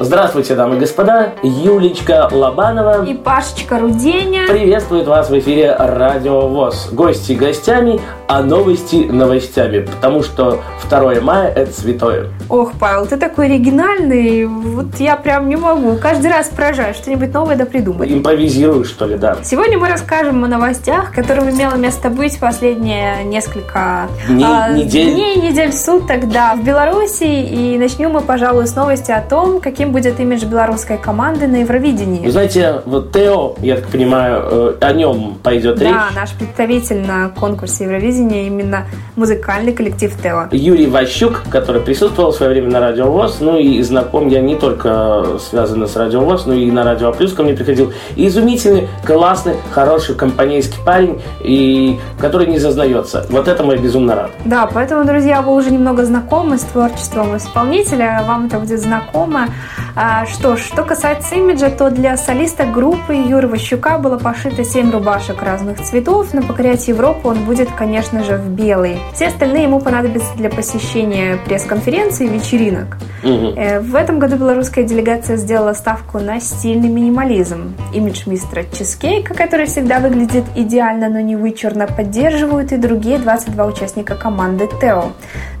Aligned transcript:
Здравствуйте, 0.00 0.54
дамы 0.54 0.76
и 0.76 0.78
господа. 0.78 1.30
Юлечка 1.42 2.28
Лобанова 2.30 3.04
И 3.04 3.14
Пашечка 3.14 3.80
Руденя. 3.80 4.46
приветствует 4.46 5.08
вас 5.08 5.28
в 5.28 5.36
эфире 5.40 5.74
Радио 5.76 6.46
ВОЗ. 6.46 6.90
Гости 6.92 7.32
гостями, 7.32 8.00
а 8.28 8.42
новости 8.42 9.08
новостями. 9.10 9.80
Потому 9.80 10.22
что 10.22 10.60
2 10.88 11.20
мая– 11.20 11.48
это 11.56 11.72
святое. 11.72 12.28
Ох, 12.48 12.74
Павел, 12.78 13.06
ты 13.06 13.16
такой 13.16 13.46
оригинальный. 13.46 14.46
Вот 14.46 14.86
я 15.00 15.16
прям 15.16 15.48
не 15.48 15.56
могу. 15.56 15.96
Каждый 15.96 16.30
раз 16.30 16.48
поражаю, 16.48 16.94
что-нибудь 16.94 17.34
новое 17.34 17.56
да 17.56 17.64
придумать. 17.66 18.08
Импровизирую, 18.08 18.84
что 18.84 19.04
ли, 19.04 19.16
да. 19.18 19.38
Сегодня 19.42 19.78
мы 19.78 19.88
расскажем 19.88 20.44
о 20.44 20.46
новостях, 20.46 21.12
которым 21.12 21.50
имело 21.50 21.74
место 21.74 22.08
быть 22.08 22.38
последние 22.38 23.24
несколько 23.24 24.06
Дней, 24.28 24.46
а, 24.48 24.68
недель. 24.70 25.12
дней, 25.12 25.36
недель, 25.50 25.72
суток, 25.72 26.28
да, 26.30 26.54
в 26.54 26.62
Беларуси. 26.62 27.24
И 27.24 27.76
начнем 27.78 28.12
мы, 28.12 28.20
пожалуй, 28.20 28.68
с 28.68 28.76
новости 28.76 29.10
о 29.10 29.20
том, 29.22 29.60
каким 29.60 29.87
будет 29.88 30.20
имидж 30.20 30.44
белорусской 30.44 30.98
команды 30.98 31.46
на 31.46 31.56
Евровидении. 31.56 32.24
Вы 32.24 32.30
знаете, 32.30 32.82
вот 32.86 33.12
Тео, 33.12 33.54
я 33.60 33.76
так 33.76 33.88
понимаю, 33.88 34.42
э, 34.44 34.74
о 34.80 34.92
нем 34.92 35.38
пойдет 35.42 35.80
речь. 35.80 35.90
Да, 35.90 36.08
наш 36.14 36.32
представитель 36.32 37.06
на 37.06 37.28
конкурсе 37.30 37.84
Евровидения 37.84 38.46
именно 38.46 38.86
музыкальный 39.16 39.72
коллектив 39.72 40.12
Тео. 40.22 40.48
Юрий 40.52 40.86
Ващук, 40.86 41.42
который 41.50 41.80
присутствовал 41.80 42.32
в 42.32 42.36
свое 42.36 42.52
время 42.52 42.70
на 42.70 42.80
Радио 42.80 43.10
ВОЗ, 43.10 43.38
ну 43.40 43.58
и 43.58 43.82
знаком 43.82 44.28
я 44.28 44.40
не 44.40 44.56
только 44.56 45.38
связанно 45.38 45.86
с 45.86 45.96
Радио 45.96 46.20
ВОЗ, 46.20 46.46
но 46.46 46.54
и 46.54 46.70
на 46.70 46.84
Радио 46.84 47.12
Плюс 47.12 47.32
ко 47.32 47.42
мне 47.42 47.54
приходил. 47.54 47.92
И 48.16 48.26
изумительный, 48.28 48.88
классный, 49.04 49.54
хороший 49.72 50.14
компанейский 50.14 50.78
парень, 50.84 51.20
и 51.40 51.98
который 52.20 52.46
не 52.46 52.58
зазнается. 52.58 53.26
Вот 53.30 53.48
этому 53.48 53.72
я 53.72 53.78
безумно 53.78 54.14
рад. 54.14 54.30
Да, 54.44 54.68
поэтому, 54.72 55.04
друзья, 55.04 55.42
вы 55.42 55.54
уже 55.54 55.70
немного 55.70 56.04
знакомы 56.04 56.58
с 56.58 56.62
творчеством 56.62 57.36
исполнителя, 57.36 58.24
вам 58.26 58.46
это 58.46 58.58
будет 58.58 58.80
знакомо. 58.80 59.48
А, 59.94 60.26
что 60.26 60.56
ж, 60.56 60.60
что 60.60 60.84
касается 60.84 61.34
имиджа, 61.34 61.70
то 61.70 61.90
для 61.90 62.16
солиста 62.16 62.64
группы 62.64 63.14
Юры 63.14 63.48
Ващука 63.48 63.98
было 63.98 64.18
пошито 64.18 64.64
7 64.64 64.90
рубашек 64.90 65.42
разных 65.42 65.80
цветов, 65.80 66.28
но 66.32 66.42
покорять 66.42 66.86
Европу 66.88 67.28
он 67.28 67.44
будет, 67.44 67.68
конечно 67.70 68.22
же, 68.22 68.36
в 68.36 68.48
белый. 68.48 68.98
Все 69.14 69.28
остальные 69.28 69.64
ему 69.64 69.80
понадобятся 69.80 70.28
для 70.36 70.50
посещения 70.50 71.38
пресс-конференций 71.46 72.26
и 72.26 72.28
вечеринок. 72.28 72.98
Э, 73.22 73.80
В 73.80 73.94
этом 73.94 74.18
году 74.18 74.36
белорусская 74.36 74.84
делегация 74.84 75.36
сделала 75.36 75.72
ставку 75.72 76.18
на 76.18 76.40
стильный 76.40 76.88
минимализм. 76.88 77.74
Имидж 77.92 78.22
мистера 78.26 78.64
Чизкейка, 78.72 79.34
который 79.34 79.66
всегда 79.66 79.98
выглядит 79.98 80.44
идеально, 80.54 81.08
но 81.08 81.20
не 81.20 81.36
вычурно, 81.36 81.86
поддерживают 81.86 82.72
и 82.72 82.76
другие 82.76 83.18
22 83.18 83.66
участника 83.66 84.14
команды 84.14 84.68
Тео. 84.80 85.12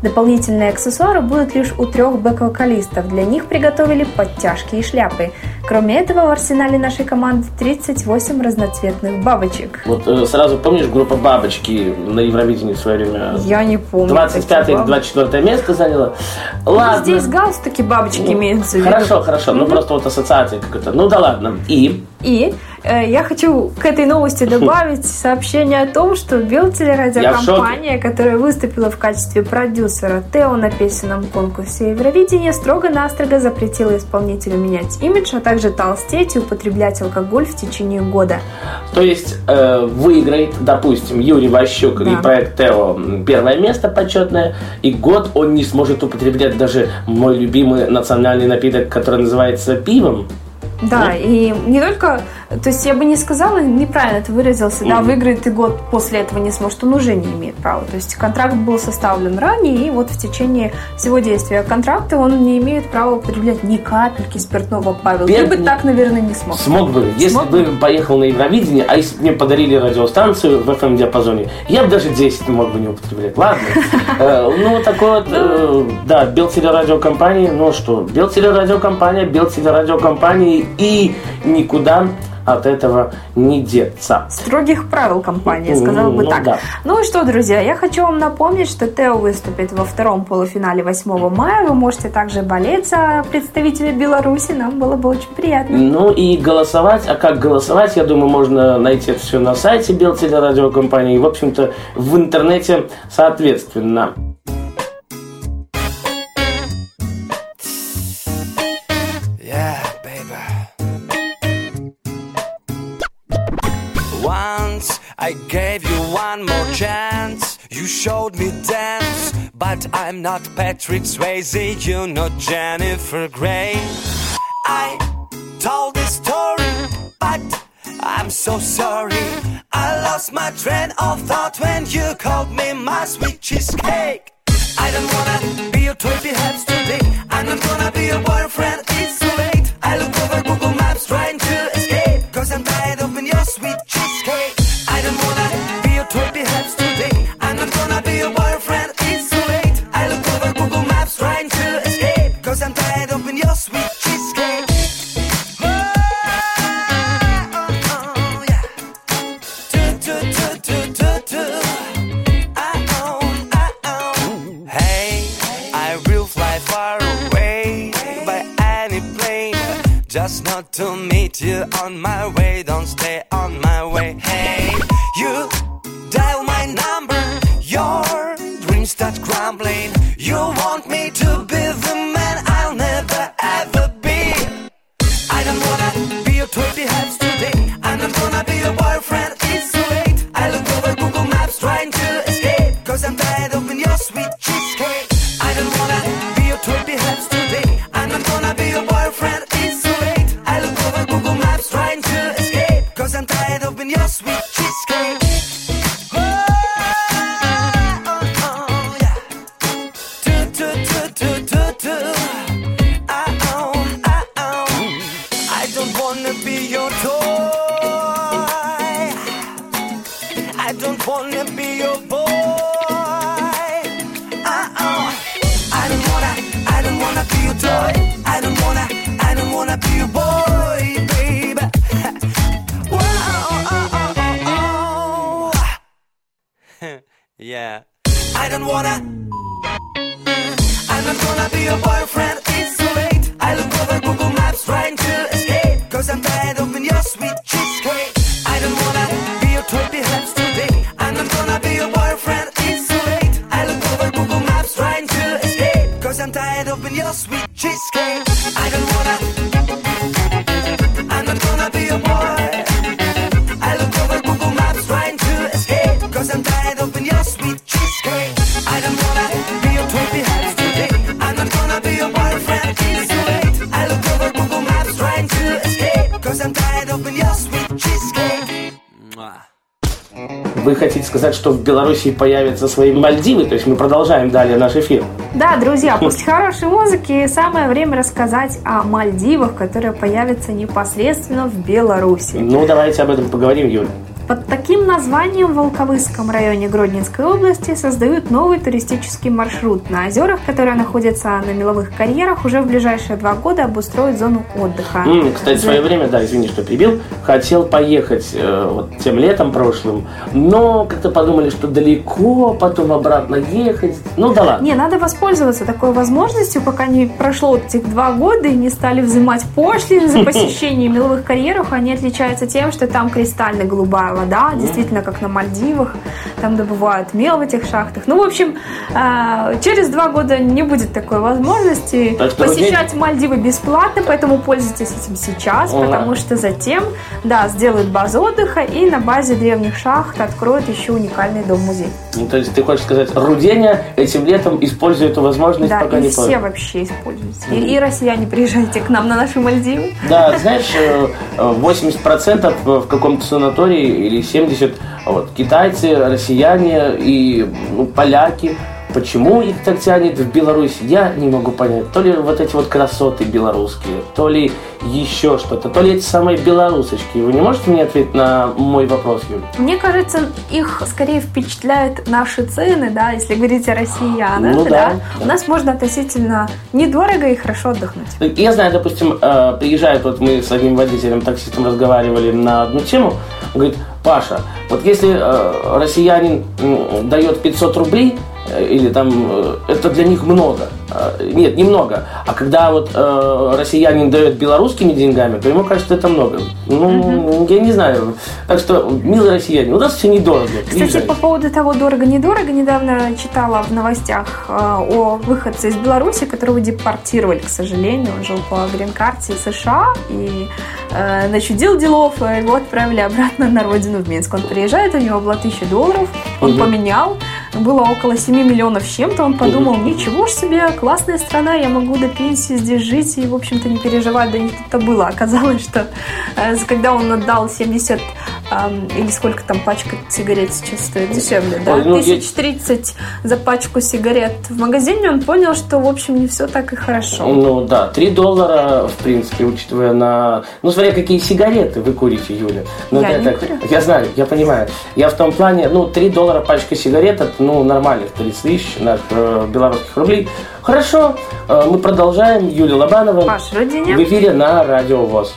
Дополнительные 0.02 0.70
аксессуары 0.70 1.20
будут 1.20 1.54
лишь 1.54 1.72
у 1.78 1.86
трех 1.86 2.20
бэк-вокалистов. 2.20 3.08
Для 3.08 3.24
них 3.24 3.46
приготовили 3.46 4.06
подтяжки 4.08 4.76
и 4.76 4.82
шляпы. 4.82 5.30
Кроме 5.66 6.00
этого, 6.00 6.26
в 6.26 6.30
арсенале 6.30 6.78
нашей 6.78 7.04
команды 7.04 7.46
38 7.58 8.42
разноцветных 8.42 9.22
бабочек. 9.22 9.82
Вот 9.84 10.06
э, 10.06 10.26
сразу 10.26 10.56
помнишь 10.58 10.86
группа 10.86 11.16
«Бабочки» 11.16 11.94
на 12.06 12.20
Евровидении 12.20 12.72
в 12.72 12.78
свое 12.78 12.98
время? 12.98 13.34
Я 13.44 13.62
не 13.64 13.76
помню. 13.76 14.08
25 14.08 14.48
таких 14.48 14.68
или 14.68 14.74
бабочек. 14.76 15.14
24 15.14 15.42
место 15.42 15.74
заняла. 15.74 16.14
Ладно. 16.64 17.02
Здесь 17.02 17.26
галстуки 17.26 17.82
бабочки 17.82 18.22
Ну, 18.26 18.32
имеются 18.32 18.76
в 18.76 18.80
виду. 18.80 18.90
Хорошо, 18.90 19.22
хорошо. 19.22 19.52
Ну, 19.52 19.66
просто 19.66 19.94
вот 19.94 20.06
ассоциация 20.06 20.60
какая-то. 20.60 20.92
Ну, 20.92 21.08
да 21.08 21.18
ладно. 21.18 21.58
И? 21.68 22.04
И 22.22 22.54
я 22.90 23.22
хочу 23.22 23.70
к 23.78 23.84
этой 23.84 24.06
новости 24.06 24.44
добавить 24.44 25.04
сообщение 25.04 25.82
о 25.82 25.86
том, 25.86 26.16
что 26.16 26.38
Белтелерадиокомпания, 26.38 27.98
которая 27.98 28.38
выступила 28.38 28.90
в 28.90 28.98
качестве 28.98 29.42
продюсера 29.42 30.22
Тео 30.32 30.56
на 30.56 30.70
песенном 30.70 31.24
конкурсе 31.26 31.90
Евровидения, 31.90 32.52
строго-настрого 32.52 33.40
запретила 33.40 33.96
исполнителю 33.96 34.56
менять 34.56 35.02
имидж, 35.02 35.34
а 35.36 35.40
также 35.40 35.70
толстеть 35.70 36.36
и 36.36 36.38
употреблять 36.38 37.02
алкоголь 37.02 37.44
в 37.44 37.56
течение 37.56 38.00
года. 38.00 38.38
То 38.94 39.02
есть 39.02 39.36
э, 39.46 39.86
выиграет, 39.86 40.54
допустим, 40.60 41.20
Юрий 41.20 41.48
Ващук 41.48 42.02
Да. 42.02 42.10
и 42.12 42.16
проект 42.22 42.56
Тео 42.56 42.98
первое 43.26 43.58
место 43.58 43.88
почетное, 43.88 44.54
и 44.82 44.92
год 44.92 45.30
он 45.34 45.54
не 45.54 45.64
сможет 45.64 46.02
употреблять 46.02 46.56
даже 46.56 46.88
мой 47.06 47.36
любимый 47.36 47.88
национальный 47.90 48.46
напиток, 48.46 48.88
который 48.88 49.22
называется 49.22 49.76
пивом. 49.76 50.26
Да, 50.82 51.12
и 51.14 51.52
не 51.66 51.80
только, 51.80 52.20
то 52.48 52.68
есть 52.70 52.86
я 52.86 52.94
бы 52.94 53.04
не 53.04 53.16
сказала, 53.16 53.58
неправильно 53.60 54.22
ты 54.22 54.32
выразился, 54.32 54.84
да, 54.84 54.96
Мгм. 54.96 55.04
выиграет 55.06 55.46
и 55.46 55.50
год 55.50 55.78
после 55.90 56.20
этого 56.20 56.38
не 56.38 56.50
сможет, 56.50 56.82
он 56.84 56.94
уже 56.94 57.14
не 57.14 57.26
имеет 57.32 57.54
права. 57.56 57.84
То 57.90 57.96
есть 57.96 58.14
контракт 58.14 58.54
был 58.54 58.78
составлен 58.78 59.38
ранее, 59.38 59.76
и 59.86 59.90
вот 59.90 60.10
в 60.10 60.18
течение 60.18 60.72
всего 60.96 61.18
действия 61.18 61.62
контракта 61.62 62.16
он 62.16 62.42
не 62.44 62.58
имеет 62.58 62.90
права 62.90 63.16
употреблять 63.16 63.62
ни 63.64 63.76
капельки 63.76 64.38
спиртного, 64.38 64.96
Павел. 65.02 65.26
Ты 65.26 65.46
бы 65.46 65.58
так, 65.58 65.84
наверное, 65.84 66.22
не 66.22 66.34
смог. 66.34 66.58
Смог 66.58 66.90
бы, 66.90 67.12
если 67.18 67.28
Смог 67.34 67.50
бы 67.50 67.64
поехал 67.80 68.18
на 68.18 68.24
Евровидение, 68.24 68.84
а 68.88 68.96
если 68.96 69.16
бы 69.16 69.22
мне 69.22 69.32
подарили 69.32 69.74
радиостанцию 69.74 70.62
в 70.64 70.70
FM-диапазоне, 70.70 71.50
я 71.68 71.82
бы 71.84 71.88
даже 71.90 72.08
10 72.08 72.48
мог 72.48 72.72
бы 72.72 72.80
не 72.80 72.88
употреблять. 72.88 73.36
Ладно. 73.36 73.62
Э, 74.20 74.48
Ну, 74.58 74.82
такой 74.82 75.10
вот, 75.10 75.26
э, 75.30 75.84
да, 76.06 76.24
Белтелерадиокомпания, 76.26 77.52
ну 77.52 77.72
что, 77.72 78.00
Белтелерадиокомпания, 78.02 79.26
Белтелерадиокомпания 79.26 80.64
и 80.78 81.14
никуда 81.48 82.06
от 82.44 82.66
этого 82.66 83.12
не 83.34 83.62
деться. 83.62 84.26
Строгих 84.30 84.88
правил 84.88 85.20
компании, 85.20 85.74
сказала 85.74 86.10
бы 86.10 86.24
Ну, 86.24 86.30
так. 86.30 86.44
да. 86.44 86.58
Ну 86.84 87.00
и 87.00 87.04
что, 87.04 87.24
друзья, 87.24 87.60
я 87.60 87.76
хочу 87.76 88.02
вам 88.02 88.18
напомнить, 88.18 88.70
что 88.70 88.86
Тео 88.86 89.18
выступит 89.18 89.72
во 89.72 89.84
втором 89.84 90.24
полуфинале 90.24 90.82
8 90.82 91.28
мая. 91.28 91.66
Вы 91.68 91.74
можете 91.74 92.08
также 92.08 92.42
болеть 92.42 92.88
за 92.88 93.22
представителя 93.30 93.92
Беларуси. 93.92 94.52
Нам 94.52 94.78
было 94.78 94.96
бы 94.96 95.10
очень 95.10 95.28
приятно. 95.36 95.76
Ну 95.76 96.10
и 96.10 96.36
голосовать, 96.38 97.06
а 97.06 97.16
как 97.16 97.38
голосовать, 97.38 97.96
я 97.96 98.04
думаю, 98.04 98.30
можно 98.30 98.78
найти 98.78 99.10
это 99.10 99.20
все 99.20 99.38
на 99.38 99.54
сайте 99.54 99.92
Белтелерадиокомпании 99.92 101.16
и, 101.16 101.18
в 101.18 101.26
общем-то, 101.26 101.72
в 101.96 102.16
интернете 102.16 102.84
соответственно. 103.10 104.14
But 119.68 119.86
I'm 119.92 120.22
not 120.22 120.42
Patrick 120.56 121.02
Swayze. 121.02 121.86
You're 121.86 122.06
not 122.06 122.32
Jennifer 122.38 123.28
Grey. 123.28 123.74
I 124.64 124.86
told 125.60 125.94
this 125.94 126.14
story, 126.22 126.72
but 127.20 127.42
I'm 128.00 128.30
so 128.30 128.58
sorry. 128.58 129.26
I 129.72 129.86
lost 130.06 130.32
my 130.32 130.50
train 130.62 130.90
of 130.98 131.20
thought 131.28 131.60
when 131.60 131.84
you 131.86 132.06
called 132.18 132.50
me 132.50 132.72
my 132.72 133.04
sweet 133.04 133.40
cheesecake. 133.42 134.32
I 134.84 134.86
don't 134.94 135.10
wanna 135.16 135.70
be 135.72 135.80
your 135.88 135.98
twenty 136.04 136.30
hands 136.40 136.64
today. 136.64 137.04
I'm 137.30 137.46
not 137.46 137.60
gonna 137.68 137.90
be 137.92 138.06
your 138.12 138.22
boyfriend. 138.30 138.80
It's 139.00 139.18
too 139.22 139.34
late. 139.42 139.66
I 139.82 139.98
look 140.00 140.14
over 140.22 140.40
Google 140.48 140.77
Just 170.20 170.44
not 170.46 170.72
to 170.72 170.96
meet 170.96 171.40
you 171.40 171.64
on 171.80 171.96
my 172.00 172.26
way. 172.26 172.64
Don't 172.64 172.86
stay 172.88 173.22
on 173.30 173.60
my 173.60 173.86
way. 173.86 174.14
Hey, 174.18 174.74
you 175.16 175.48
dial 176.10 176.42
my 176.42 176.66
number. 176.82 177.22
Your 177.62 178.02
dreams 178.66 178.90
start 178.90 179.22
crumbling. 179.22 179.92
You 180.16 180.34
want 180.34 180.87
I 238.48 238.50
don't 238.52 238.66
wanna. 238.66 239.07
Хотите 280.78 281.04
сказать, 281.04 281.34
что 281.34 281.50
в 281.50 281.62
Беларуси 281.62 282.10
появятся 282.10 282.68
свои 282.68 282.92
Мальдивы? 282.92 283.44
То 283.44 283.54
есть 283.54 283.66
мы 283.66 283.76
продолжаем 283.76 284.30
далее 284.30 284.56
наш 284.56 284.76
эфир. 284.76 285.04
Да, 285.34 285.56
друзья, 285.56 285.96
после 285.98 286.24
хорошей 286.24 286.68
музыки 286.68 287.26
самое 287.26 287.68
время 287.68 287.98
рассказать 287.98 288.58
о 288.64 288.82
Мальдивах, 288.84 289.54
которые 289.54 289.92
появятся 289.92 290.52
непосредственно 290.52 291.46
в 291.46 291.54
Беларуси. 291.66 292.36
Ну, 292.36 292.66
давайте 292.66 293.02
об 293.02 293.10
этом 293.10 293.28
поговорим, 293.28 293.68
Юля. 293.68 293.88
Под 294.28 294.44
таким 294.46 294.86
названием 294.86 295.52
в 295.52 295.54
Волковыском 295.54 296.30
районе 296.30 296.68
Гродненской 296.68 297.24
области 297.24 297.74
создают 297.74 298.30
новый 298.30 298.58
туристический 298.58 299.30
маршрут. 299.30 299.88
На 299.88 300.08
озерах, 300.08 300.40
которые 300.44 300.74
находятся 300.74 301.30
на 301.46 301.52
меловых 301.54 301.96
карьерах, 301.96 302.44
уже 302.44 302.60
в 302.60 302.66
ближайшие 302.66 303.16
два 303.16 303.32
года 303.32 303.64
обустроят 303.64 304.18
зону 304.18 304.44
отдыха. 304.54 304.98
М, 305.06 305.32
кстати, 305.32 305.56
в 305.56 305.62
свое 305.62 305.80
время, 305.80 306.08
да, 306.08 306.22
извини, 306.22 306.48
что 306.48 306.62
перебил, 306.62 307.00
хотел 307.22 307.64
поехать 307.64 308.28
э, 308.34 308.70
вот 308.70 308.98
тем 308.98 309.18
летом 309.18 309.50
прошлым, 309.50 310.06
но 310.34 310.84
как-то 310.84 311.08
подумали, 311.08 311.48
что 311.48 311.66
далеко, 311.66 312.52
потом 312.52 312.92
обратно 312.92 313.36
ехать. 313.36 313.96
Ну 314.18 314.34
да 314.34 314.42
ладно. 314.42 314.62
Не, 314.62 314.74
надо 314.74 314.98
воспользоваться 314.98 315.64
такой 315.64 315.92
возможностью, 315.92 316.60
пока 316.60 316.86
не 316.86 317.06
прошло 317.06 317.52
вот 317.52 317.64
этих 317.64 317.88
два 317.88 318.12
года 318.12 318.48
и 318.48 318.54
не 318.54 318.68
стали 318.68 319.00
взимать 319.00 319.42
пошлины 319.54 320.06
за 320.06 320.18
посещение 320.24 320.90
меловых 320.90 321.24
карьеров. 321.24 321.72
Они 321.72 321.94
отличаются 321.94 322.46
тем, 322.46 322.72
что 322.72 322.86
там 322.86 323.08
кристально 323.08 323.64
голубая 323.64 324.17
вода, 324.18 324.52
действительно 324.54 325.02
как 325.02 325.20
на 325.22 325.28
Мальдивах. 325.28 325.94
Там 326.40 326.56
добывают 326.56 327.14
мел 327.14 327.38
в 327.38 327.40
этих 327.40 327.64
шахтах. 327.66 328.04
Ну, 328.06 328.18
в 328.22 328.26
общем, 328.26 328.56
а, 328.94 329.54
через 329.60 329.88
два 329.88 330.08
года 330.08 330.38
не 330.38 330.62
будет 330.62 330.92
такой 330.92 331.18
возможности 331.20 332.16
Так 332.18 332.34
посещать 332.34 332.94
Мальдивы 332.94 333.36
бесплатно, 333.36 334.02
поэтому 334.06 334.38
пользуйтесь 334.38 334.90
этим 334.90 335.16
сейчас, 335.16 335.72
Ага. 335.72 335.86
потому 335.86 336.14
что 336.14 336.36
затем, 336.36 336.82
да, 337.24 337.48
сделают 337.48 337.88
базу 337.88 338.20
отдыха 338.22 338.60
и 338.60 338.90
на 338.90 338.98
базе 339.00 339.34
древних 339.34 339.76
шахт 339.76 340.20
откроют 340.20 340.68
еще 340.68 340.92
уникальный 340.92 341.44
дом-музей. 341.44 341.88
Ну, 342.16 342.26
то 342.26 342.36
есть 342.36 342.52
ты 342.54 342.62
хочешь 342.62 342.84
сказать, 342.84 343.10
Руденя 343.14 343.84
этим 343.96 344.24
летом 344.26 344.58
использует 344.60 345.12
эту 345.12 345.22
возможность, 345.22 345.70
Да, 345.70 345.80
пока 345.80 345.98
и 345.98 346.02
не 346.02 346.08
все 346.08 346.16
поздно. 346.22 346.38
вообще 346.40 346.82
используйте. 346.84 347.38
И, 347.52 347.74
и 347.74 347.78
россияне, 347.78 348.26
приезжайте 348.26 348.80
к 348.80 348.88
нам 348.88 349.08
на 349.08 349.16
наши 349.16 349.38
Мальдивы. 349.40 349.92
Да, 350.08 350.36
знаешь, 350.38 350.70
э, 350.76 351.08
э, 351.36 351.54
80% 351.60 352.54
в 352.64 352.86
каком-то 352.86 353.24
санатории 353.24 354.07
или 354.08 354.20
70% 354.20 354.74
вот, 355.06 355.30
китайцы, 355.36 355.94
россияне 355.96 356.96
и 356.98 357.46
ну, 357.72 357.86
поляки. 357.86 358.56
Почему 358.94 359.42
их 359.42 359.62
так 359.64 359.80
тянет 359.80 360.18
в 360.18 360.32
Беларусь, 360.32 360.78
я 360.80 361.12
не 361.14 361.28
могу 361.28 361.50
понять. 361.50 361.92
То 361.92 362.00
ли 362.00 362.12
вот 362.12 362.40
эти 362.40 362.54
вот 362.54 362.68
красоты 362.68 363.24
белорусские, 363.24 364.00
то 364.16 364.28
ли 364.28 364.50
еще 364.82 365.36
что-то, 365.38 365.68
то 365.68 365.82
ли 365.82 365.92
эти 365.92 366.04
самые 366.04 366.38
белорусочки. 366.38 367.18
Вы 367.18 367.34
не 367.34 367.40
можете 367.42 367.70
мне 367.70 367.82
ответить 367.82 368.14
на 368.14 368.46
мой 368.46 368.86
вопрос, 368.86 369.22
Юль? 369.28 369.42
Мне 369.58 369.76
кажется, 369.76 370.20
их 370.50 370.82
скорее 370.86 371.20
впечатляют 371.20 372.08
наши 372.08 372.44
цены, 372.46 372.90
да, 372.90 373.10
если 373.10 373.34
говорить 373.34 373.68
о 373.68 373.74
россиянах, 373.74 374.54
Ну 374.54 374.64
да, 374.64 374.70
да. 374.70 374.90
да. 374.90 375.24
У 375.24 375.26
нас 375.26 375.46
можно 375.46 375.72
относительно 375.72 376.48
недорого 376.72 377.28
и 377.28 377.36
хорошо 377.36 377.70
отдохнуть. 377.70 378.08
Я 378.38 378.54
знаю, 378.54 378.72
допустим, 378.72 379.18
э, 379.20 379.56
приезжает, 379.60 380.02
вот 380.04 380.18
мы 380.20 380.42
с 380.42 380.50
одним 380.50 380.76
водителем, 380.76 381.20
таксистом 381.20 381.66
разговаривали 381.66 382.32
на 382.32 382.62
одну 382.62 382.80
тему, 382.80 383.12
он 383.54 383.60
говорит, 383.60 383.76
Паша, 384.02 384.40
вот 384.70 384.84
если 384.84 385.10
э, 385.18 385.78
россиянин 385.78 386.44
м, 386.60 387.08
дает 387.08 387.42
500 387.42 387.76
рублей, 387.76 388.16
э, 388.16 388.18
или 388.60 388.88
там, 388.88 389.10
э, 389.30 389.56
это 389.68 389.90
для 389.90 390.04
них 390.04 390.22
много. 390.24 390.68
Э, 390.90 391.30
Нет, 391.32 391.56
немного. 391.56 392.04
А 392.26 392.32
когда 392.34 392.70
вот 392.70 392.90
э, 392.94 393.54
россиянин 393.58 394.10
дает 394.10 394.36
белорусскими 394.36 394.92
деньгами, 394.92 395.38
то 395.40 395.48
ему 395.48 395.64
кажется, 395.64 395.94
это 395.94 396.08
много. 396.08 396.40
Ну, 396.66 397.46
я 397.50 397.60
не 397.60 397.72
знаю. 397.72 398.14
Так 398.46 398.58
что, 398.58 398.88
милые 399.04 399.32
россияне, 399.36 399.72
у 399.74 399.78
нас 399.78 399.94
все 399.94 400.08
недорого. 400.08 400.46
Кстати, 400.46 400.78
Приезжайте. 400.78 401.06
по 401.08 401.14
поводу 401.14 401.50
того 401.50 401.74
дорого-недорого, 401.74 402.50
недавно 402.52 403.14
читала 403.16 403.62
в 403.62 403.70
новостях 403.72 404.46
э, 404.48 404.52
о 404.52 405.16
выходце 405.22 405.68
из 405.68 405.76
Беларуси, 405.76 406.24
которого 406.24 406.60
депортировали, 406.60 407.38
к 407.40 407.48
сожалению. 407.48 408.12
Он 408.18 408.24
жил 408.24 408.38
по 408.50 408.66
грин-карте 408.74 409.34
США 409.34 409.92
и 410.10 410.48
э, 410.92 411.28
начудил 411.28 411.76
делов, 411.78 412.18
его 412.20 412.54
отправили 412.56 413.00
обратно 413.00 413.48
на 413.48 413.62
родину 413.62 413.98
в 413.98 414.08
Минск. 414.08 414.34
Он 414.34 414.42
приезжает, 414.42 414.94
у 414.94 414.98
него 414.98 415.20
было 415.20 415.32
1000 415.34 415.66
долларов, 415.66 416.08
он 416.40 416.52
Мгм. 416.52 416.60
поменял, 416.60 417.16
было 417.54 417.80
около 417.82 418.16
7 418.16 418.34
миллионов 418.34 418.84
с 418.84 418.94
чем-то, 418.96 419.24
он 419.24 419.36
подумал, 419.36 419.76
ничего 419.76 420.26
ж 420.26 420.30
себе, 420.30 420.68
классная 420.72 421.18
страна, 421.18 421.54
я 421.54 421.68
могу 421.68 421.96
до 421.96 422.08
пенсии 422.08 422.56
здесь 422.56 422.82
жить 422.82 423.16
и, 423.18 423.26
в 423.26 423.34
общем-то, 423.34 423.68
не 423.68 423.78
переживать, 423.78 424.30
да 424.30 424.38
не 424.38 424.48
тут-то 424.50 424.78
было. 424.78 425.06
Оказалось, 425.06 425.62
что 425.62 425.86
э, 426.36 426.56
когда 426.66 426.94
он 426.94 427.10
отдал 427.12 427.48
70 427.48 428.00
эм, 428.50 428.88
или 428.96 429.10
сколько 429.10 429.42
там 429.42 429.60
пачка 429.60 429.96
сигарет 430.08 430.52
сейчас 430.52 430.86
стоит 430.86 431.12
дешевле, 431.12 431.60
да, 431.64 431.74
Ой, 431.74 431.84
ну, 431.84 431.96
я- 431.98 432.20
за 433.24 433.36
пачку 433.36 433.80
сигарет 433.80 434.32
в 434.48 434.58
магазине, 434.58 435.10
он 435.10 435.20
понял, 435.22 435.54
что, 435.54 435.78
в 435.78 435.86
общем, 435.86 436.20
не 436.20 436.26
все 436.28 436.46
так 436.46 436.72
и 436.72 436.76
хорошо. 436.76 437.26
Ну 437.26 437.66
да, 437.66 437.88
3 437.88 438.10
доллара, 438.10 438.88
в 438.88 438.94
принципе, 439.02 439.44
учитывая 439.44 439.92
на... 439.92 440.44
Ну, 440.62 440.70
смотря 440.70 440.92
какие 440.92 441.18
сигареты 441.18 441.80
вы 441.80 441.92
курите, 441.92 442.34
Юля. 442.36 442.62
Ну, 442.90 443.00
Я 443.00 443.10
это- 443.10 443.30
не 443.30 443.36
курю. 443.36 443.58
Я 443.70 443.80
знаю, 443.80 444.06
я 444.16 444.26
понимаю. 444.26 444.68
Я 444.96 445.08
в 445.08 445.14
том 445.16 445.32
плане, 445.32 445.68
ну, 445.68 445.86
3 445.86 446.10
доллара 446.10 446.40
пачка 446.40 446.74
сигарет, 446.76 447.20
это, 447.20 447.42
ну, 447.48 447.64
нормальных 447.64 448.10
30 448.10 448.42
тысяч 448.42 448.76
наших 448.78 449.06
э, 449.10 449.46
белорусских 449.48 449.96
рублей. 449.96 450.28
Хорошо, 450.60 451.14
э, 451.48 451.62
мы 451.66 451.78
продолжаем. 451.78 452.46
Юлия 452.48 452.74
Лобанова 452.74 453.22
Паш, 453.22 453.54
Родине. 453.54 453.96
в 453.96 454.02
эфире 454.02 454.32
на 454.32 454.62
Радио 454.64 455.06
ВОЗ. 455.06 455.34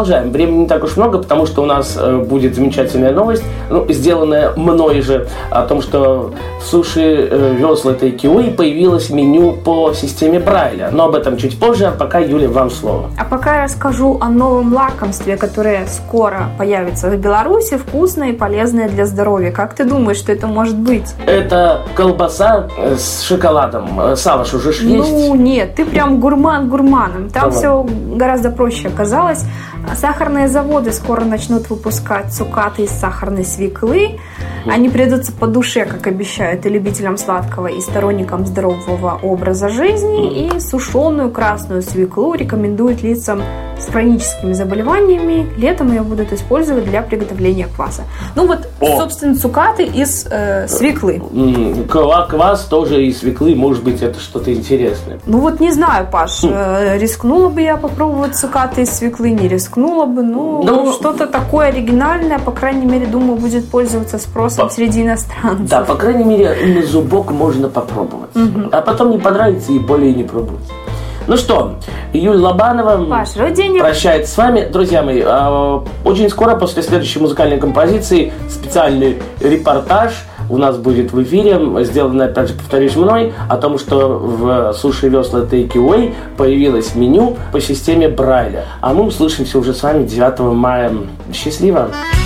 Продолжаем. 0.00 0.32
Времени 0.32 0.58
не 0.60 0.66
так 0.66 0.82
уж 0.82 0.96
много, 0.96 1.18
потому 1.18 1.46
что 1.46 1.62
у 1.62 1.66
нас 1.66 1.96
э, 2.00 2.16
будет 2.16 2.54
замечательная 2.54 3.12
новость, 3.12 3.42
ну, 3.68 3.86
сделанная 3.90 4.52
мной 4.56 5.02
же, 5.02 5.28
о 5.50 5.62
том, 5.62 5.82
что 5.82 6.32
в 6.60 6.64
суши 6.64 7.28
э, 7.30 7.54
весла 7.58 7.92
Тайкиуи 7.92 8.50
появилось 8.50 9.10
меню 9.10 9.52
по 9.52 9.92
системе 9.92 10.40
Брайля. 10.40 10.88
Но 10.90 11.04
об 11.04 11.14
этом 11.14 11.36
чуть 11.36 11.58
позже, 11.58 11.86
а 11.86 11.90
пока, 11.90 12.18
Юля, 12.18 12.48
вам 12.48 12.70
слово. 12.70 13.10
А 13.18 13.24
пока 13.24 13.56
я 13.56 13.64
расскажу 13.64 14.16
о 14.20 14.30
новом 14.30 14.72
лакомстве, 14.72 15.36
которое 15.36 15.86
скоро 15.86 16.48
появится 16.56 17.10
в 17.10 17.16
Беларуси, 17.16 17.76
вкусное 17.76 18.30
и 18.30 18.32
полезное 18.32 18.88
для 18.88 19.04
здоровья. 19.04 19.50
Как 19.50 19.74
ты 19.74 19.84
думаешь, 19.84 20.16
что 20.16 20.32
это 20.32 20.46
может 20.46 20.78
быть? 20.78 21.14
Это 21.26 21.82
колбаса 21.94 22.68
э, 22.78 22.96
с 22.96 23.22
шоколадом. 23.22 24.16
Салаш 24.16 24.54
уже 24.54 24.72
ж 24.72 24.80
есть. 24.80 25.12
Ну 25.12 25.34
нет, 25.34 25.74
ты 25.74 25.84
прям 25.84 26.20
гурман 26.20 26.70
гурманом. 26.70 27.28
Там 27.28 27.50
Давай. 27.50 27.58
все 27.58 27.86
гораздо 28.16 28.50
проще 28.50 28.88
оказалось. 28.88 29.44
Сахарные 29.94 30.48
заводы 30.48 30.92
скоро 30.92 31.24
начнут 31.24 31.68
выпускать 31.68 32.32
цукаты 32.32 32.84
из 32.84 32.90
сахарной 32.90 33.44
свеклы. 33.44 34.18
Они 34.66 34.88
придутся 34.88 35.32
по 35.32 35.46
душе, 35.46 35.84
как 35.84 36.06
обещают, 36.06 36.66
и 36.66 36.68
любителям 36.68 37.16
сладкого, 37.16 37.66
и 37.68 37.80
сторонникам 37.80 38.46
здорового 38.46 39.18
образа 39.22 39.68
жизни. 39.68 40.46
И 40.46 40.60
сушеную 40.60 41.30
красную 41.30 41.82
свеклу 41.82 42.34
рекомендуют 42.34 43.02
лицам 43.02 43.42
с 43.78 43.86
хроническими 43.86 44.52
заболеваниями. 44.52 45.46
Летом 45.56 45.90
ее 45.90 46.02
будут 46.02 46.32
использовать 46.32 46.84
для 46.84 47.00
приготовления 47.00 47.66
кваса. 47.74 48.02
Ну 48.34 48.46
вот, 48.46 48.68
О! 48.80 48.98
собственно, 48.98 49.34
цукаты 49.34 49.84
из 49.84 50.26
э, 50.30 50.68
свеклы. 50.68 51.22
Квас 51.88 52.64
тоже 52.64 53.06
из 53.06 53.20
свеклы, 53.20 53.54
может 53.54 53.82
быть, 53.82 54.02
это 54.02 54.20
что-то 54.20 54.52
интересное. 54.52 55.18
Ну 55.24 55.40
вот 55.40 55.60
не 55.60 55.72
знаю, 55.72 56.06
Паш, 56.12 56.44
э, 56.44 56.98
рискнула 56.98 57.48
бы 57.48 57.62
я 57.62 57.76
попробовать 57.78 58.36
цукаты 58.36 58.82
из 58.82 58.90
свеклы, 58.90 59.30
не 59.30 59.48
рискнула 59.48 60.04
бы. 60.04 60.22
Ну, 60.22 60.62
Ну, 60.62 60.92
что-то 60.92 61.26
такое 61.26 61.68
оригинальное, 61.68 62.38
по 62.38 62.52
крайней 62.52 62.86
мере, 62.86 63.06
думаю, 63.06 63.36
будет 63.36 63.68
пользоваться 63.70 64.18
спросом 64.18 64.49
По- 64.56 64.68
среди 64.68 65.02
иностранцев. 65.02 65.68
Да, 65.68 65.82
по 65.82 65.94
крайней 65.94 66.24
мере, 66.24 66.56
на 66.74 66.86
зубок 66.86 67.30
можно 67.30 67.68
попробовать. 67.68 68.30
А 68.72 68.80
потом 68.80 69.10
не 69.10 69.18
понравится 69.18 69.72
и 69.72 69.78
более 69.78 70.14
не 70.14 70.24
пробовать. 70.24 70.68
Ну 71.26 71.36
что, 71.36 71.76
Юль 72.12 72.38
Лобанова 72.38 73.04
Паш, 73.04 73.34
прощается 73.34 74.32
с 74.32 74.36
вами. 74.36 74.68
Друзья 74.72 75.02
мои, 75.02 75.22
а, 75.24 75.84
очень 76.04 76.28
скоро 76.28 76.56
после 76.56 76.82
следующей 76.82 77.20
музыкальной 77.20 77.58
композиции 77.58 78.32
специальный 78.48 79.18
репортаж 79.40 80.12
у 80.48 80.56
нас 80.56 80.76
будет 80.76 81.12
в 81.12 81.22
эфире, 81.22 81.60
сделанный, 81.84 82.26
опять 82.26 82.48
же, 82.48 82.54
повторюсь, 82.54 82.96
мной, 82.96 83.32
о 83.48 83.56
том, 83.56 83.78
что 83.78 84.18
в 84.18 84.72
суши 84.72 85.08
весла 85.08 85.40
Take 85.40 85.74
Away 85.74 86.14
появилось 86.36 86.96
меню 86.96 87.36
по 87.52 87.60
системе 87.60 88.08
Брайля. 88.08 88.64
А 88.80 88.92
мы 88.92 89.04
услышимся 89.04 89.58
уже 89.58 89.72
с 89.72 89.82
вами 89.82 90.04
9 90.04 90.40
мая. 90.40 90.92
Счастливо! 91.32 91.90
тобой 91.90 92.19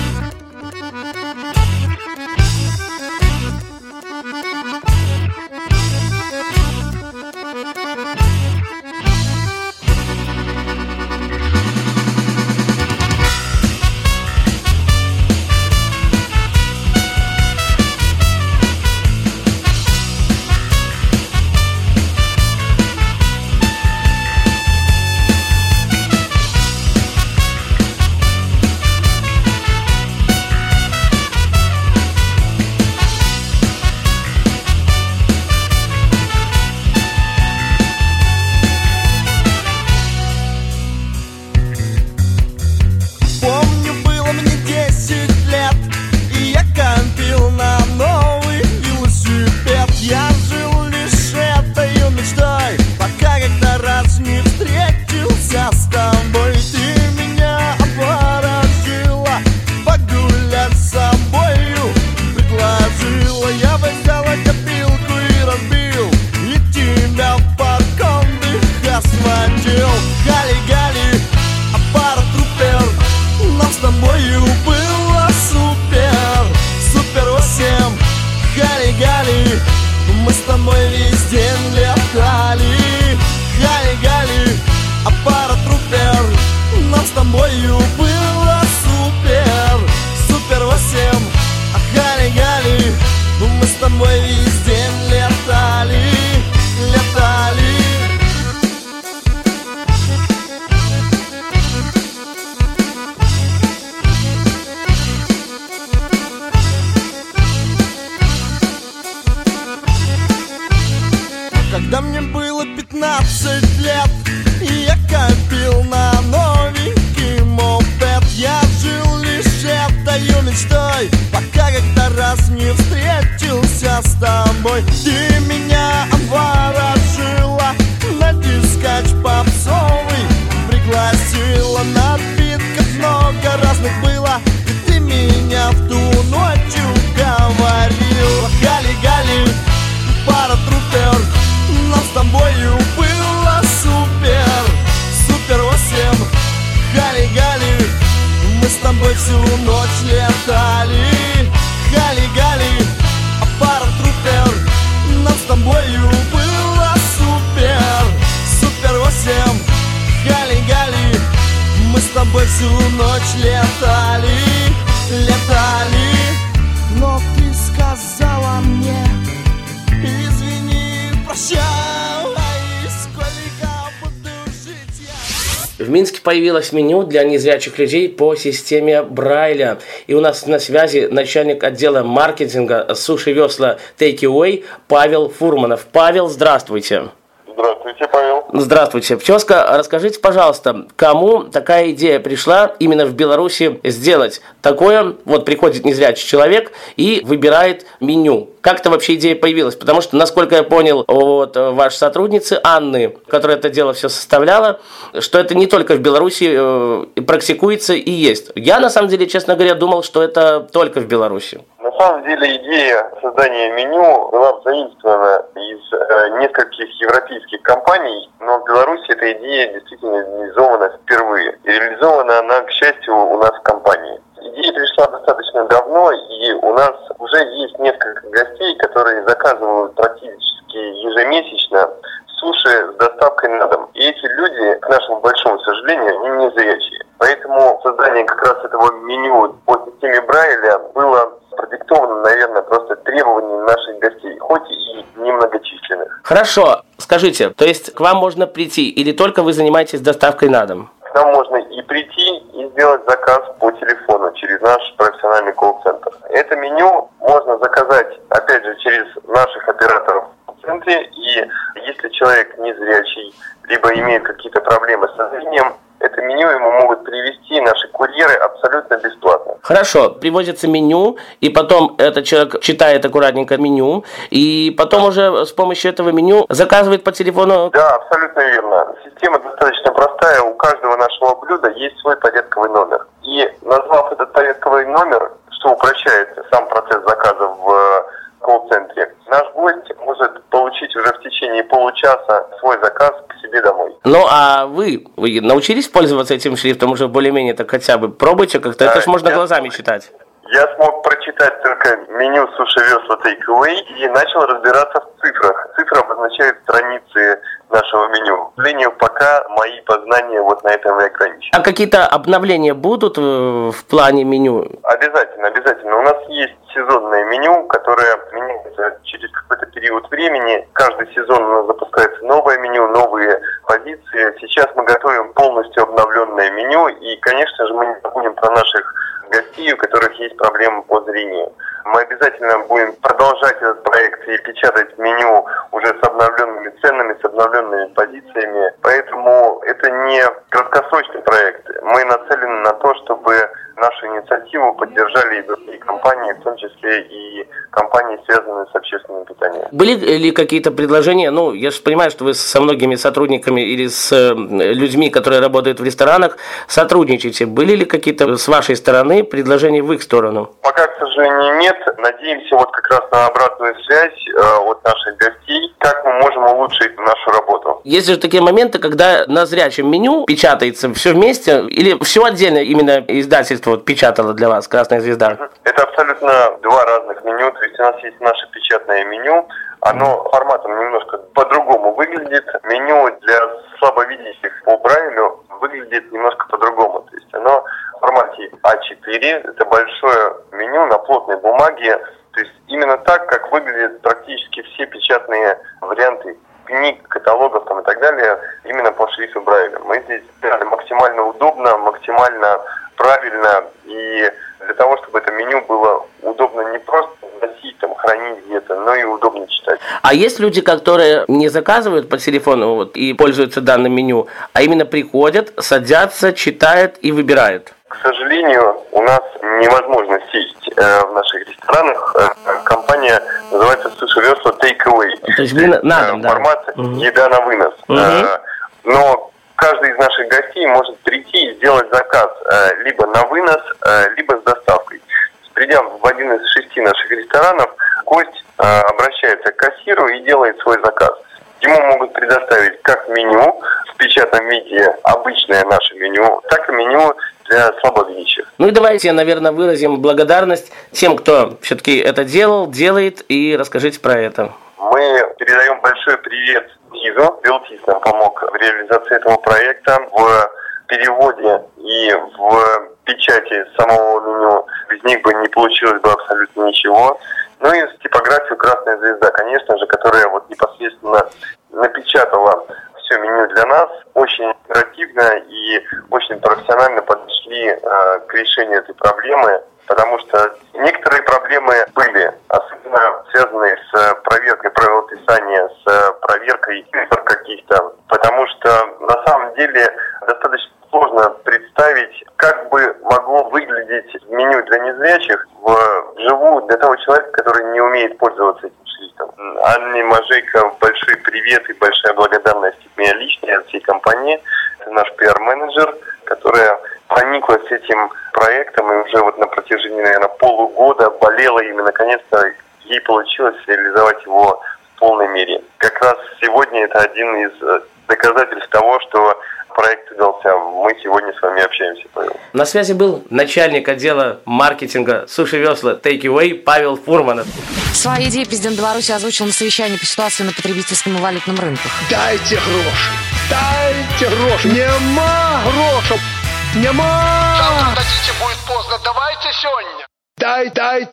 Мы 93.97 94.07
с 94.45 95.14
всю 149.15 149.37
ночь 149.63 150.01
летали. 150.03 151.25
Гали-гали 151.91 152.85
Пара 153.59 153.85
трупер 153.99 154.53
Нам 155.23 155.33
с 155.33 155.47
тобою 155.47 156.09
было 156.31 156.93
супер 157.17 158.03
Супер 158.59 158.99
8 158.99 159.31
Гали-гали 160.27 161.19
Мы 161.93 161.99
с 161.99 162.07
тобой 162.07 162.45
всю 162.47 162.69
ночь 162.97 163.35
летали 163.37 163.54
Минске 175.95 176.19
появилось 176.19 176.73
меню 176.73 177.03
для 177.03 177.23
незрячих 177.23 177.79
людей 177.79 178.09
по 178.09 178.35
системе 178.35 179.01
Брайля. 179.01 179.77
И 180.07 180.13
у 180.13 180.19
нас 180.19 180.45
на 180.45 180.59
связи 180.59 181.07
начальник 181.09 181.63
отдела 181.63 182.03
маркетинга 182.03 182.93
Суши 182.95 183.31
Весла 183.31 183.77
Take 183.97 184.19
Away 184.19 184.65
Павел 184.89 185.29
Фурманов. 185.29 185.87
Павел, 185.89 186.27
здравствуйте. 186.27 187.11
Здравствуйте, 187.47 188.09
Павел. 188.11 188.45
Здравствуйте. 188.51 189.15
Пчелска, 189.15 189.65
расскажите, 189.77 190.19
пожалуйста, 190.19 190.85
кому 190.97 191.43
такая 191.43 191.91
идея 191.91 192.19
пришла 192.19 192.75
именно 192.79 193.05
в 193.05 193.13
Беларуси 193.13 193.79
сделать 193.85 194.41
такое? 194.61 195.15
Вот 195.23 195.45
приходит 195.45 195.85
незрячий 195.85 196.27
человек 196.27 196.73
и 196.97 197.21
выбирает 197.23 197.85
меню. 198.01 198.49
Как 198.65 198.79
это 198.79 198.89
вообще 198.89 199.13
идея 199.13 199.35
появилась? 199.35 199.75
Потому 199.75 200.01
что, 200.01 200.15
насколько 200.15 200.55
я 200.55 200.63
понял 200.63 201.05
от 201.07 201.55
э, 201.55 201.69
вашей 201.69 201.97
сотрудницы 201.97 202.59
Анны, 202.63 203.15
которая 203.27 203.57
это 203.57 203.69
дело 203.69 203.93
все 203.93 204.09
составляла, 204.09 204.79
что 205.19 205.37
это 205.37 205.53
не 205.53 205.67
только 205.67 205.93
в 205.93 205.99
Беларуси 205.99 206.49
э, 206.57 207.21
практикуется 207.21 207.93
и 207.93 208.09
есть. 208.09 208.51
Я, 208.55 208.79
на 208.79 208.89
самом 208.89 209.09
деле, 209.09 209.27
честно 209.27 209.53
говоря, 209.53 209.75
думал, 209.75 210.01
что 210.01 210.23
это 210.23 210.61
только 210.61 210.99
в 210.99 211.05
Беларуси. 211.05 211.63
На 211.77 211.91
самом 211.91 212.23
деле 212.23 212.55
идея 212.55 213.11
создания 213.21 213.71
меню 213.71 214.29
была 214.31 214.59
заимствована 214.63 215.45
из 215.55 215.93
э, 215.93 216.39
нескольких 216.41 216.89
европейских 217.01 217.61
компаний, 217.61 218.31
но 218.39 218.57
в 218.57 218.65
Беларуси 218.65 219.11
эта 219.11 219.31
идея 219.33 219.73
действительно 219.73 220.25
реализована 220.39 220.89
впервые. 221.03 221.59
И 221.65 221.69
реализована 221.69 222.39
она, 222.39 222.61
к 222.61 222.71
счастью, 222.71 223.15
у 223.15 223.37
нас 223.37 223.51
в 223.59 223.61
компании. 223.61 224.19
Идея 224.45 224.73
пришла 224.73 225.07
достаточно 225.07 225.65
давно, 225.65 226.11
и 226.11 226.53
у 226.53 226.73
нас 226.73 226.95
уже 227.17 227.37
есть 227.37 227.79
несколько 227.79 228.29
гостей, 228.29 228.75
которые 228.77 229.23
заказывают 229.27 229.95
практически 229.95 230.77
ежемесячно 230.77 231.89
суши 232.39 232.93
с 232.93 232.95
доставкой 232.97 233.49
на 233.57 233.67
дом. 233.67 233.89
И 233.95 234.01
эти 234.01 234.25
люди, 234.25 234.79
к 234.79 234.89
нашему 234.89 235.19
большому 235.21 235.59
сожалению, 235.59 236.21
они 236.21 236.45
не 236.45 236.51
зрячие. 236.51 236.99
Поэтому 237.17 237.79
создание 237.83 238.25
как 238.25 238.41
раз 238.45 238.65
этого 238.65 238.91
меню 239.05 239.55
по 239.65 239.81
системе 239.85 240.21
Брайля 240.21 240.79
было 240.93 241.33
продиктовано, 241.57 242.21
наверное, 242.21 242.61
просто 242.61 242.95
требованием 242.97 243.65
наших 243.65 243.99
гостей, 243.99 244.37
хоть 244.39 244.69
и 244.69 245.05
немногочисленных. 245.17 246.19
Хорошо, 246.23 246.83
скажите, 246.97 247.49
то 247.49 247.65
есть 247.65 247.93
к 247.93 247.99
вам 247.99 248.17
можно 248.17 248.45
прийти 248.45 248.89
или 248.89 249.11
только 249.11 249.41
вы 249.41 249.53
занимаетесь 249.53 250.01
доставкой 250.01 250.49
на 250.49 250.65
дом? 250.65 250.91
К 251.01 251.15
нам 251.15 251.31
можно 251.31 251.55
и 251.55 251.81
прийти, 251.83 252.24
сделать 252.75 253.01
заказ 253.07 253.39
по 253.57 253.71
телефону 253.71 254.33
через 254.33 254.59
наш 254.59 254.93
профессиональный 254.97 255.53
колл-центр. 255.53 256.11
Это 256.29 256.57
меню 256.57 257.09
можно 257.21 257.57
заказать, 257.57 258.19
опять 258.29 258.65
же, 258.65 258.75
через 258.79 259.05
наших 259.23 259.69
операторов 259.69 260.25
в 260.47 260.61
центре. 260.65 261.03
И 261.03 261.49
если 261.87 262.09
человек 262.09 262.57
незрячий, 262.57 263.33
либо 263.63 263.93
имеет 263.93 264.23
какие-то 264.23 264.59
проблемы 264.59 265.07
со 265.15 265.29
зрением, 265.29 265.73
это 265.99 266.21
меню 266.21 266.49
ему 266.49 266.71
могут 266.71 267.03
привезти 267.03 267.61
наши 267.61 267.87
курьеры 267.89 268.33
абсолютно 268.35 268.97
бесплатно. 268.97 269.55
Хорошо, 269.61 270.09
привозится 270.09 270.67
меню, 270.67 271.17
и 271.41 271.49
потом 271.49 271.95
этот 271.97 272.25
человек 272.25 272.61
читает 272.61 273.05
аккуратненько 273.05 273.57
меню, 273.57 274.03
и 274.29 274.73
потом 274.77 275.05
уже 275.05 275.45
с 275.45 275.51
помощью 275.51 275.91
этого 275.91 276.09
меню 276.09 276.45
заказывает 276.49 277.03
по 277.03 277.11
телефону. 277.11 277.69
Да, 277.73 277.95
абсолютно 277.95 278.39
верно. 278.41 278.95
Система 279.03 279.39
достаточно 279.39 279.91
простая. 279.91 280.41
У 280.41 280.53
каждого 280.55 280.95
нашего 280.97 281.35
блюда 281.35 281.69
есть 281.71 281.97
свой 281.99 282.17
порядковый 282.17 282.69
номер. 282.69 283.07
И 283.23 283.49
назвав 283.61 284.11
этот 284.11 284.31
порядковый 284.33 284.85
номер, 284.85 285.31
что 285.51 285.71
упрощает 285.71 286.29
сам 286.51 286.67
процесс 286.67 287.01
заказа 287.03 287.47
в 287.47 288.05
колл-центре, 288.45 289.11
наш 289.27 289.43
гость 289.53 289.91
может 290.05 290.43
получить 290.49 290.95
уже 290.95 291.07
в 291.13 291.19
течение 291.21 291.63
получаса 291.63 292.47
свой 292.59 292.77
заказ 292.81 293.11
к 293.27 293.33
себе 293.41 293.61
домой. 293.61 293.91
Ну, 294.03 294.23
а 294.29 294.67
вы, 294.67 295.05
вы 295.15 295.41
научились 295.41 295.87
пользоваться 295.87 296.33
этим 296.35 296.55
шрифтом 296.55 296.91
уже 296.91 297.07
более-менее 297.07 297.55
так 297.55 297.69
хотя 297.71 297.97
бы? 297.97 298.09
Пробуйте 298.09 298.59
как-то, 298.59 298.85
это 298.85 298.95
Да, 298.95 299.01
ж 299.01 299.07
можно 299.07 299.29
я- 299.29 299.35
глазами 299.35 299.69
читать. 299.69 300.11
Я 300.47 300.67
смог 300.75 301.01
прочитать 301.03 301.61
только 301.63 301.97
меню 302.09 302.47
суши 302.55 302.79
весла 302.81 303.17
Takeaway 303.23 303.79
и 303.97 304.07
начал 304.09 304.41
разбираться 304.41 305.01
в 305.01 305.21
цифрах. 305.21 305.69
Цифры 305.75 306.01
обозначают 306.01 306.57
страницы 306.63 307.41
нашего 307.71 308.07
меню. 308.09 308.51
К 308.51 308.55
сожалению, 308.57 308.91
пока 308.91 309.43
мои 309.49 309.81
познания 309.81 310.41
вот 310.41 310.63
на 310.63 310.69
этом 310.69 310.99
и 310.99 311.05
ограничены. 311.05 311.49
А 311.51 311.63
какие-то 311.63 312.05
обновления 312.05 312.75
будут 312.75 313.17
э, 313.17 313.21
в 313.21 313.85
плане 313.89 314.23
меню? 314.23 314.67
Обязательно, 314.83 315.47
обязательно. 315.47 315.97
У 315.97 316.01
нас 316.03 316.17
есть 316.29 316.53
сезонное 316.73 317.25
меню, 317.25 317.63
которое 317.67 318.17
меняется 318.33 318.99
через 319.03 319.31
какой-то 319.31 319.65
период 319.67 320.09
времени. 320.11 320.67
Каждый 320.73 321.11
сезон 321.15 321.43
у 321.43 321.53
нас 321.55 321.65
запускается 321.67 322.23
новое 322.23 322.57
меню, 322.59 322.87
новые 322.89 323.41
позиции. 323.67 324.35
Сейчас 324.41 324.67
мы 324.75 324.83
готовим 324.83 325.33
полностью 325.33 325.83
обновленное 325.83 326.51
меню. 326.51 326.87
И, 326.87 327.15
конечно 327.17 327.65
же, 327.65 327.73
мы 327.73 327.87
не 327.87 327.95
забудем 328.03 328.35
про 328.35 328.51
наших 328.51 328.93
гостей, 329.29 329.73
у 329.73 329.77
которых 329.77 330.13
есть 330.19 330.37
проблемы 330.37 330.83
по 330.83 331.01
зрению. 331.01 331.51
Мы 331.85 332.01
обязательно 332.01 332.59
будем 332.67 332.93
продолжать 332.93 333.57
этот 333.57 333.83
проект 333.83 334.27
и 334.27 334.37
печатать 334.39 334.97
меню 334.97 335.45
уже 335.71 335.87
с 335.87 336.03
обновленными 336.03 336.73
ценами, 336.81 337.15
с 337.21 337.25
обновленными 337.25 337.93
позициями. 337.93 338.73
Поэтому 338.81 339.61
это 339.65 339.91
не 339.91 340.23
краткосрочный 340.49 341.21
проект. 341.21 341.69
Мы 341.83 342.03
нацелены 342.05 342.61
на 342.61 342.73
то, 342.73 342.93
чтобы 342.95 343.49
нашу 343.77 344.07
инициативу 344.07 344.73
поддержали 344.73 345.39
и 345.39 345.47
другие 345.47 345.77
компании, 345.79 346.33
в 346.33 346.43
том 346.43 346.55
числе 346.57 347.01
и 347.01 347.47
компании, 347.71 348.19
связанные 348.25 348.65
с 348.71 348.75
общественным 348.75 349.25
питанием. 349.25 349.67
Были 349.71 349.95
ли 349.95 350.31
какие-то 350.31 350.71
предложения, 350.71 351.31
ну, 351.31 351.53
я 351.53 351.71
же 351.71 351.81
понимаю, 351.81 352.11
что 352.11 352.23
вы 352.23 352.33
со 352.33 352.61
многими 352.61 352.95
сотрудниками 352.95 353.61
или 353.61 353.87
с 353.87 354.11
э, 354.11 354.33
людьми, 354.33 355.09
которые 355.09 355.41
работают 355.41 355.79
в 355.79 355.83
ресторанах, 355.83 356.37
сотрудничаете. 356.67 357.45
Были 357.45 357.75
ли 357.75 357.85
какие-то 357.85 358.37
с 358.37 358.47
вашей 358.47 358.75
стороны 358.75 359.23
предложения 359.23 359.81
в 359.83 359.91
их 359.93 360.01
сторону? 360.01 360.51
Пока, 360.61 360.87
к 360.87 360.97
сожалению, 360.99 361.57
нет. 361.59 361.75
Надеемся 361.97 362.55
вот 362.55 362.71
как 362.71 362.87
раз 362.89 363.11
на 363.11 363.27
обратную 363.27 363.75
связь 363.83 364.27
э, 364.35 364.41
от 364.41 364.83
наших 364.83 365.17
гостей, 365.17 365.73
как 365.79 366.05
мы 366.05 366.13
можем 366.13 366.43
улучшить 366.43 366.97
нашу 366.97 367.31
работу. 367.31 367.81
Есть 367.83 368.07
же 368.07 368.17
такие 368.17 368.41
моменты, 368.41 368.79
когда 368.79 369.25
на 369.27 369.45
зрячем 369.45 369.89
меню 369.89 370.25
печатается 370.25 370.93
все 370.93 371.13
вместе, 371.13 371.65
или 371.67 372.01
все 372.03 372.23
отдельно 372.23 372.59
именно 372.59 373.03
издательство 373.07 373.64
вот 373.65 373.85
печатало 373.85 374.33
для 374.33 374.49
вас, 374.49 374.67
«Красная 374.67 374.99
звезда». 374.99 375.37
Это 375.63 375.83
абсолютно 375.83 376.57
два 376.61 376.85
разных 376.85 377.23
меню. 377.23 377.51
То 377.51 377.63
есть 377.63 377.79
у 377.79 377.83
нас 377.83 377.95
есть 378.03 378.19
наше 378.19 378.49
печатное 378.51 379.05
меню, 379.05 379.47
Оно 379.81 380.27
форматом 380.31 380.79
немножко 380.79 381.17
по-другому 381.33 381.93
выглядит. 381.93 382.45
Меню 382.63 383.15
для 383.21 383.39
слабовидящих 383.77 384.63
по 384.63 384.77
Брайлю 384.77 385.43
выглядит 385.61 386.11
немножко 386.11 386.47
по-другому. 386.47 387.01
То 387.01 387.15
есть 387.15 387.33
оно 387.33 387.63
в 387.95 387.99
формате 387.99 388.49
А4. 388.63 389.49
Это 389.49 389.65
большое 389.65 390.33
меню 390.53 390.87
на 390.87 390.97
плотной 390.97 391.37
бумаге. 391.37 391.97
То 392.33 392.39
есть 392.39 392.53
именно 392.67 392.97
так, 392.97 393.27
как 393.27 393.51
выглядят 393.51 394.01
практически 394.01 394.61
все 394.63 394.85
печатные 394.87 395.59
варианты 395.81 396.37
книг, 396.65 397.07
каталогов 397.07 397.65
там 397.65 397.79
и 397.79 397.83
так 397.83 397.99
далее, 397.99 398.37
именно 398.65 398.91
по 398.91 399.07
шрифту 399.11 399.41
Брайля. 399.41 399.79
Мы 399.79 400.01
здесь 400.05 400.23
сделали 400.37 400.63
максимально 400.63 401.23
удобно, 401.23 401.77
максимально 401.77 402.59
правильно 402.97 403.63
и 403.85 404.29
для 404.65 404.73
того, 404.73 404.97
чтобы 404.97 405.19
это 405.19 405.31
меню 405.31 405.61
было 405.67 406.05
удобно 406.21 406.71
не 406.71 406.79
просто 406.79 407.15
носить, 407.41 407.77
там, 407.79 407.93
хранить 407.95 408.45
где-то, 408.45 408.75
но 408.75 408.95
и 408.95 409.03
удобно 409.03 409.47
читать. 409.47 409.79
А 410.01 410.13
есть 410.13 410.39
люди, 410.39 410.61
которые 410.61 411.25
не 411.27 411.49
заказывают 411.49 412.09
по 412.09 412.17
телефону 412.17 412.75
вот, 412.75 412.97
и 412.97 413.13
пользуются 413.13 413.61
данным 413.61 413.93
меню, 413.93 414.27
а 414.53 414.61
именно 414.63 414.85
приходят, 414.85 415.53
садятся, 415.57 416.33
читают 416.33 416.95
и 417.01 417.11
выбирают? 417.11 417.74
К 417.99 418.07
сожалению, 418.07 418.81
у 418.91 419.01
нас 419.01 419.21
невозможно 419.41 420.19
сесть 420.31 420.69
э, 420.77 420.99
в 421.05 421.13
наших 421.13 421.47
ресторанах. 421.47 422.15
Э, 422.15 422.63
компания 422.63 423.21
называется 423.51 423.89
Суши 423.91 424.19
Весла 424.21 424.51
Takeaway. 424.59 425.35
То 425.35 425.41
есть 425.41 425.53
вы 425.53 425.67
на- 425.67 425.81
на 425.81 426.07
дом, 426.11 426.19
Э, 426.19 426.23
да? 426.23 426.29
Формат 426.29 426.77
Мгм. 426.77 426.93
еда 426.97 427.29
на 427.29 427.41
вынос. 427.41 427.73
Мгм. 427.87 427.99
Э, 427.99 428.39
но 428.83 429.31
каждый 429.55 429.91
из 429.91 429.97
наших 429.97 430.27
гостей 430.27 430.67
может 430.67 430.97
прийти 430.99 431.47
и 431.47 431.55
сделать 431.55 431.87
заказ 431.91 432.29
э, 432.51 432.75
либо 432.83 433.07
на 433.07 433.23
вынос, 433.25 433.61
э, 433.87 434.09
либо 434.17 434.37
с 434.37 434.43
доставкой. 434.43 435.01
Придя 435.53 435.81
в 435.81 436.05
один 436.05 436.33
из 436.33 436.47
шести 436.51 436.81
наших 436.81 437.09
ресторанов, 437.11 437.69
гость 438.05 438.43
э, 438.59 438.63
обращается 438.81 439.51
к 439.51 439.55
кассиру 439.57 440.07
и 440.09 440.19
делает 440.21 440.57
свой 440.59 440.77
заказ. 440.83 441.11
Ему 441.65 441.81
могут 441.81 442.13
предоставить 442.13 442.79
как 442.83 443.09
меню 443.09 443.59
в 443.91 443.97
печатном 443.97 444.47
виде, 444.49 444.85
обычное 445.01 445.65
наше 445.65 445.95
меню, 445.95 446.43
так 446.47 446.69
и 446.69 446.71
меню 446.73 447.15
для 447.45 447.73
слабовидящих. 447.79 448.45
Ну 448.59 448.67
и 448.67 448.71
давайте, 448.71 449.11
наверное, 449.11 449.51
выразим 449.51 449.99
благодарность 449.99 450.71
тем, 450.91 451.17
кто 451.17 451.57
все-таки 451.61 451.97
это 451.97 452.23
делал, 452.23 452.67
делает, 452.67 453.25
и 453.29 453.57
расскажите 453.57 453.99
про 453.99 454.13
это. 454.13 454.51
Мы 454.77 455.33
передаем 455.39 455.81
большой 455.81 456.19
привет 456.19 456.69
ТИЗу. 456.93 457.39
Белтиз 457.43 457.79
нам 457.87 457.99
помог 457.99 458.43
в 458.43 458.55
реализации 458.57 459.15
этого 459.15 459.37
проекта, 459.37 459.97
в 460.11 460.51
переводе 460.85 461.61
и 461.77 462.13
в 462.37 462.89
печати 463.05 463.65
самого 463.75 464.21
меню. 464.21 464.67
Без 464.91 465.03
них 465.03 465.19
бы 465.23 465.33
не 465.33 465.47
получилось 465.47 465.99
бы 465.99 466.11
абсолютно 466.11 466.67
ничего. 466.67 467.19
Ну 467.59 467.73
и 467.73 467.81
с 467.81 467.99
типографией 467.99 468.57
«Красная 468.57 468.97
звезда», 468.97 469.31
конечно 469.31 469.77
же, 469.77 469.87
которая 469.87 470.27
вот 470.27 470.49
непосредственно 470.49 471.27
напечатала 471.71 472.65
все 472.97 473.19
меню 473.19 473.47
для 473.47 473.65
нас. 473.65 473.89
Очень 474.13 474.49
оперативно 474.51 475.37
и 475.47 475.83
очень 476.09 476.39
профессионально 476.39 477.01
подошли 477.03 477.67
э, 477.67 478.19
к 478.27 478.33
решению 478.33 478.79
этой 478.79 478.95
проблемы, 478.95 479.61
потому 479.87 480.19
что 480.19 480.55
некоторые 480.73 481.21
проблемы 481.23 481.73
были, 481.93 482.33
особенно 482.47 483.23
связанные 483.31 483.77
с 483.91 484.13
проверкой 484.23 484.71
правописания, 484.71 485.67
с 485.67 485.87
э, 485.87 486.11
проверкой 486.21 486.85
цифр 486.91 487.23
каких-то, 487.23 487.93
потому 488.07 488.47
что 488.47 488.69
на 488.99 489.23
самом 489.25 489.53
деле 489.55 489.87
достаточно 490.27 490.71
сложно 490.95 491.29
представить, 491.43 492.23
как 492.37 492.69
бы 492.69 492.95
могло 493.03 493.49
выглядеть 493.49 494.13
меню 494.29 494.63
для 494.63 494.79
незрячих 494.79 495.45
вживую 496.15 496.61
для 496.67 496.77
того 496.77 496.95
человека, 496.97 497.31
который 497.31 497.71
не 497.73 497.81
умеет 497.81 498.17
пользоваться 498.17 498.67
этим 498.67 498.85
шрифтом. 498.85 499.31
Анне 499.63 500.03
Мажейко 500.03 500.71
большой 500.79 501.17
привет 501.17 501.69
и 501.69 501.73
большая 501.73 502.13
благодарность 502.13 502.79
от 502.85 502.97
меня 502.97 503.13
лично 503.15 503.45
и 503.47 503.51
от 503.51 503.67
всей 503.67 503.81
компании. 503.81 504.41
Это 504.79 504.91
наш 504.91 505.11
пиар-менеджер, 505.15 505.95
которая 506.23 506.79
прониклась 507.07 507.69
этим 507.71 508.09
проектом 508.33 508.91
и 508.91 509.07
уже 509.07 509.21
вот 509.21 509.37
на 509.37 509.47
протяжении, 509.47 510.01
наверное, 510.01 510.29
полугода 510.29 511.09
болела 511.09 511.59
им, 511.59 511.79
и 511.79 511.83
наконец-то 511.83 512.51
ей 512.85 513.01
получилось 513.01 513.57
реализовать 513.67 514.23
его 514.23 514.61
в 514.95 514.99
полной 514.99 515.27
мере. 515.27 515.61
Как 515.77 515.99
раз 516.01 516.15
сегодня 516.41 516.85
это 516.85 516.99
один 516.99 517.35
из 517.35 517.51
э, 517.61 517.81
доказательств 518.07 518.69
того, 518.69 518.99
что 519.01 519.37
проект 519.75 520.11
удался. 520.11 520.55
Мы 520.55 520.89
сегодня 521.03 521.33
с 521.33 521.41
вами 521.41 521.61
общаемся, 521.61 522.03
Павел. 522.13 522.35
На 522.53 522.65
связи 522.65 522.93
был 522.93 523.23
начальник 523.29 523.87
отдела 523.89 524.39
маркетинга 524.45 525.25
Суши 525.27 525.57
Весла 525.57 525.93
Take 525.93 526.21
Away 526.21 526.55
Павел 526.55 526.95
Фурманов. 526.95 527.45
Свои 527.93 528.29
идеи 528.29 528.45
президент 528.45 528.77
Беларуси 528.77 529.11
озвучил 529.11 529.45
на 529.45 529.51
совещании 529.51 529.97
по 529.97 530.05
ситуации 530.05 530.43
на 530.43 530.53
потребительском 530.53 531.17
и 531.17 531.21
валютном 531.21 531.59
рынках. 531.59 531.91
Дайте 532.09 532.55
гроши, 532.55 533.11
дайте 533.49 534.35
гроши. 534.35 534.67
Нема 534.69 535.61
грошей, 535.63 536.19
нема. 536.75 537.93
Дадите, 537.95 538.31
будет 538.41 538.57
поздно. 538.67 538.97
Давайте 539.03 539.49
сегодня. 539.61 540.07
Дай, 540.37 540.69
дай. 540.69 541.07